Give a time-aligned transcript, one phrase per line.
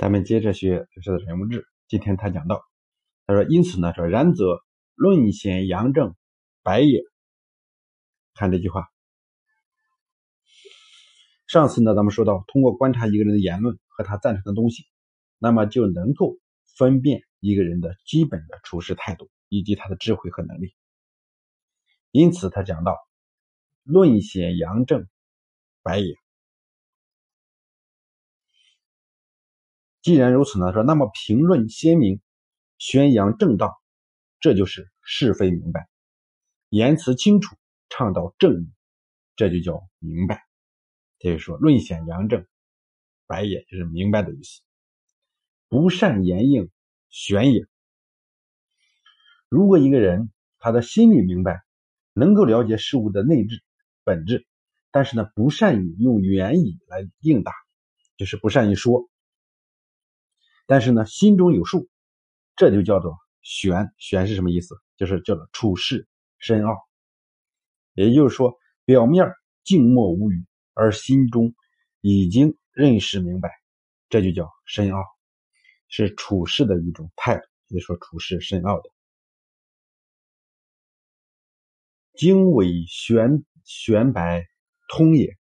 [0.00, 1.66] 咱们接着学刘氏的人物志。
[1.86, 2.62] 今天他讲到，
[3.26, 4.60] 他说：“因此呢，说然则
[4.94, 6.16] 论显阳正，
[6.62, 7.02] 白也。”
[8.32, 8.88] 看这句话。
[11.46, 14.84] 上次呢，咱们说到，通过观察一个人的言论和他赞成的东西，
[15.36, 16.38] 那么就能够
[16.78, 20.74] 分辨一个人的基本的处事态度以及他的智慧和能力。
[22.10, 22.96] 因此，他讲到
[23.84, 25.06] ：“论显阳正，
[25.82, 26.14] 白也。”
[30.02, 32.22] 既然如此呢，说那么评论鲜明，
[32.78, 33.82] 宣扬正道，
[34.40, 35.82] 这就是是非明白；
[36.70, 37.54] 言辞清楚，
[37.90, 38.72] 倡导正义，
[39.36, 40.42] 这就叫明白。
[41.18, 42.46] 就是说，论显阳正，
[43.26, 44.62] 白也就是明白的意思。
[45.68, 46.70] 不善言应，
[47.10, 47.66] 玄也。
[49.50, 51.62] 如果一个人他的心里明白，
[52.14, 53.62] 能够了解事物的内质
[54.02, 54.46] 本质，
[54.90, 57.52] 但是呢，不善于用言语来应答，
[58.16, 59.09] 就是不善于说。
[60.70, 61.88] 但是呢，心中有数，
[62.54, 63.92] 这就叫做玄。
[63.98, 64.76] 玄是什么意思？
[64.96, 66.06] 就是叫做处事
[66.38, 66.76] 深奥。
[67.94, 69.26] 也就是说，表面
[69.64, 71.56] 静默无语，而心中
[72.00, 73.50] 已经认识明白，
[74.08, 75.02] 这就叫深奥，
[75.88, 77.42] 是处事的一种态度。
[77.66, 78.90] 也说处事深奥的，
[82.14, 84.46] 经纬玄玄白
[84.86, 85.36] 通也。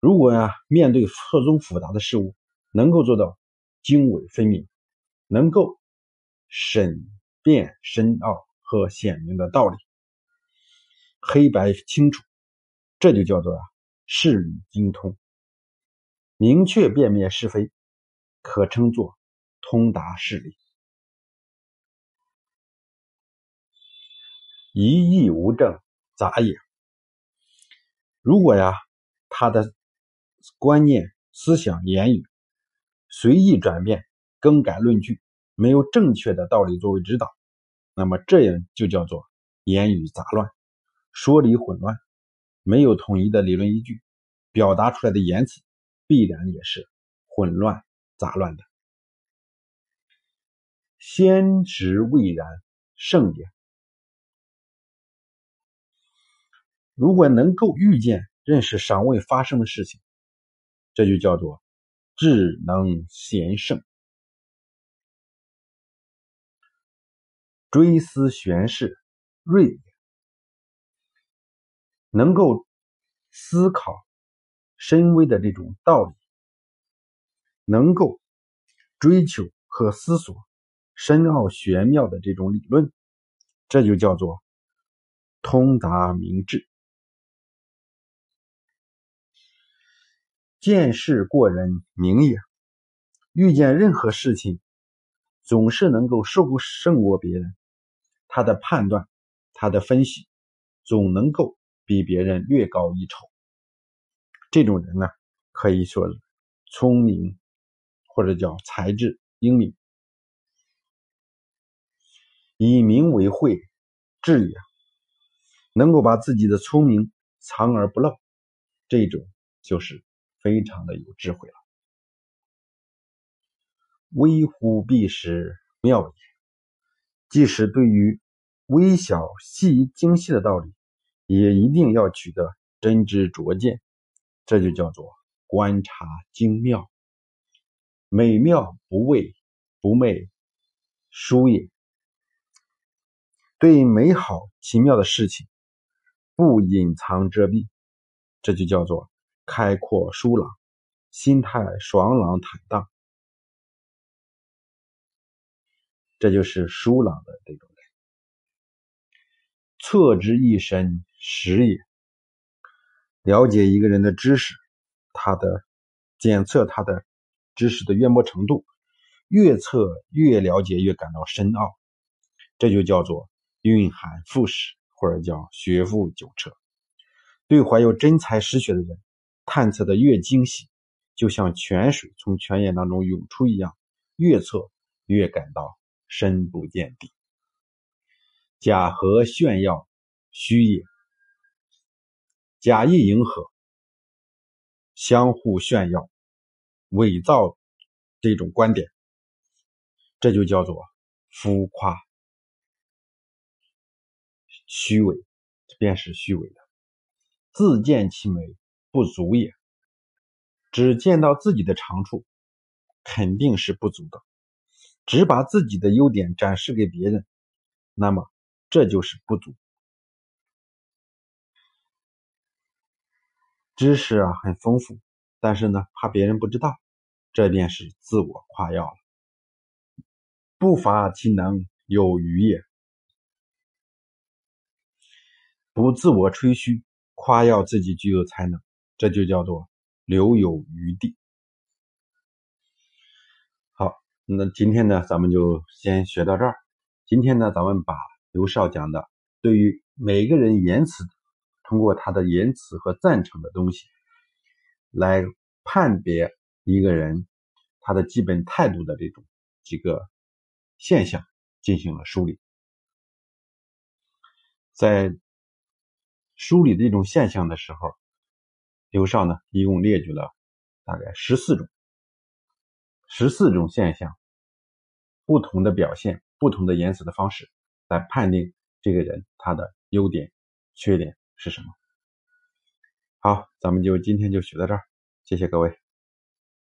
[0.00, 2.34] 如果呀，面对错综复杂的事物，
[2.72, 3.38] 能够做到
[3.82, 4.66] 经纬分明，
[5.26, 5.78] 能够
[6.48, 7.06] 审
[7.42, 9.76] 辨深奥和显明的道理，
[11.20, 12.22] 黑白清楚，
[12.98, 13.60] 这就叫做啊
[14.06, 15.16] 事理精通，
[16.36, 17.70] 明确辨别是非，
[18.40, 19.18] 可称作
[19.60, 20.56] 通达事理。
[24.72, 25.78] 一意无正，
[26.14, 26.54] 杂也。
[28.22, 28.72] 如果呀，
[29.28, 29.74] 他的
[30.56, 32.31] 观念、思想、言语。
[33.14, 34.06] 随意转变、
[34.40, 35.20] 更改论据，
[35.54, 37.28] 没有正确的道理作为指导，
[37.94, 39.26] 那么这样就叫做
[39.64, 40.48] 言语杂乱、
[41.12, 41.94] 说理混乱，
[42.62, 44.02] 没有统一的理论依据，
[44.50, 45.60] 表达出来的言辞
[46.06, 46.88] 必然也是
[47.26, 47.84] 混乱
[48.16, 48.64] 杂乱的。
[50.98, 52.46] 先知未然，
[52.96, 53.44] 圣也。
[56.94, 60.00] 如果能够预见、认识尚未发生的事情，
[60.94, 61.61] 这就叫做。
[62.22, 63.82] 智能贤圣，
[67.68, 68.96] 追思玄事，
[69.42, 69.76] 锐也；
[72.10, 72.64] 能够
[73.32, 74.06] 思考
[74.76, 76.14] 深微的这种道理，
[77.64, 78.20] 能够
[79.00, 80.36] 追求和思索
[80.94, 82.92] 深奥玄妙的这种理论，
[83.68, 84.44] 这就叫做
[85.40, 86.68] 通达明智。
[90.62, 92.36] 见事过人，明也。
[93.32, 94.60] 遇见任何事情，
[95.42, 97.56] 总是能够胜胜过别人。
[98.28, 99.08] 他的判断，
[99.54, 100.28] 他的分析，
[100.84, 103.26] 总能够比别人略高一筹。
[104.52, 105.08] 这种人呢，
[105.50, 106.20] 可以说是
[106.66, 107.40] 聪明，
[108.06, 109.74] 或者叫才智英明。
[112.56, 113.60] 以明为慧，
[114.20, 114.54] 智也。
[115.74, 118.16] 能够把自己的聪明藏而不露，
[118.86, 119.26] 这种
[119.60, 120.04] 就是。
[120.42, 121.54] 非常的有智慧了。
[124.10, 126.14] 微乎必实，妙也。
[127.28, 128.20] 即使对于
[128.66, 130.74] 微小细精细的道理，
[131.26, 133.80] 也一定要取得真知灼见，
[134.44, 135.12] 这就叫做
[135.46, 136.90] 观察精妙。
[138.08, 139.34] 美妙不畏，
[139.80, 140.28] 不昧，
[141.10, 141.70] 殊也。
[143.58, 145.46] 对美好奇妙的事情，
[146.34, 147.68] 不隐藏遮蔽，
[148.42, 149.11] 这就叫做。
[149.46, 150.50] 开阔疏朗，
[151.10, 152.88] 心态爽朗坦荡，
[156.18, 157.76] 这就是疏朗的这种人。
[159.78, 161.78] 测之一身实也。
[163.22, 164.54] 了解一个人的知识，
[165.12, 165.64] 他的
[166.18, 167.04] 检测他的
[167.54, 168.64] 知识的渊博程度，
[169.28, 171.78] 越测越了解，越感到深奥，
[172.58, 173.30] 这就叫做
[173.60, 176.50] 蕴含富史，或者叫学富九车。
[177.46, 178.98] 对怀有真才实学的人。
[179.44, 180.68] 探测的越精细，
[181.14, 183.76] 就像泉水从泉眼当中涌出一样，
[184.16, 184.70] 越测
[185.06, 187.12] 越感到深不见底。
[188.60, 189.88] 假和炫耀，
[190.30, 190.82] 虚也；
[192.60, 193.50] 假意迎合，
[194.94, 196.08] 相互炫耀、
[196.90, 197.58] 伪造
[198.20, 198.88] 这种观点，
[200.20, 200.84] 这就叫做
[201.28, 201.96] 浮夸、
[204.66, 205.16] 虚伪，
[205.78, 206.60] 便是虚伪的，
[207.52, 208.40] 自见其美。
[208.92, 209.52] 不足也，
[210.70, 212.24] 只见到自己的长处，
[213.02, 214.22] 肯定是不足的。
[215.04, 217.26] 只把自己的优点展示给别人，
[217.94, 218.30] 那么
[218.70, 219.56] 这就是不足。
[223.74, 225.00] 知识啊很丰富，
[225.40, 226.78] 但是呢怕别人不知道，
[227.32, 230.04] 这便是自我夸耀了。
[230.58, 232.62] 不乏其能，有余也。
[235.72, 236.84] 不自我吹嘘，
[237.14, 238.60] 夸耀自己具有才能，
[239.02, 239.68] 这就叫做
[240.04, 241.16] 留有余地。
[243.72, 243.96] 好，
[244.26, 246.54] 那今天呢，咱们就先学到这儿。
[247.04, 247.96] 今天呢，咱们把
[248.30, 249.10] 刘少讲的
[249.40, 251.02] 对于每个人言辞，
[251.64, 253.88] 通过他的言辞和赞成的东西，
[254.92, 255.24] 来
[255.64, 256.30] 判别
[256.62, 257.26] 一个人
[257.80, 259.24] 他的基本态度的这种
[259.64, 260.08] 几个
[260.78, 261.24] 现象
[261.60, 262.38] 进行了梳理，
[264.72, 265.12] 在。
[266.34, 267.94] 梳理这种现象的时候，
[268.92, 270.34] 刘少呢一共列举了
[270.84, 271.66] 大概十四种、
[273.08, 274.14] 十四种现象，
[275.24, 277.50] 不同的表现、不同的言辞的方式
[277.88, 278.52] 来判定
[278.82, 280.30] 这个人他的优点、
[280.74, 281.68] 缺点是什么。
[283.18, 284.82] 好，咱们就今天就学到这儿，
[285.24, 285.81] 谢谢各位。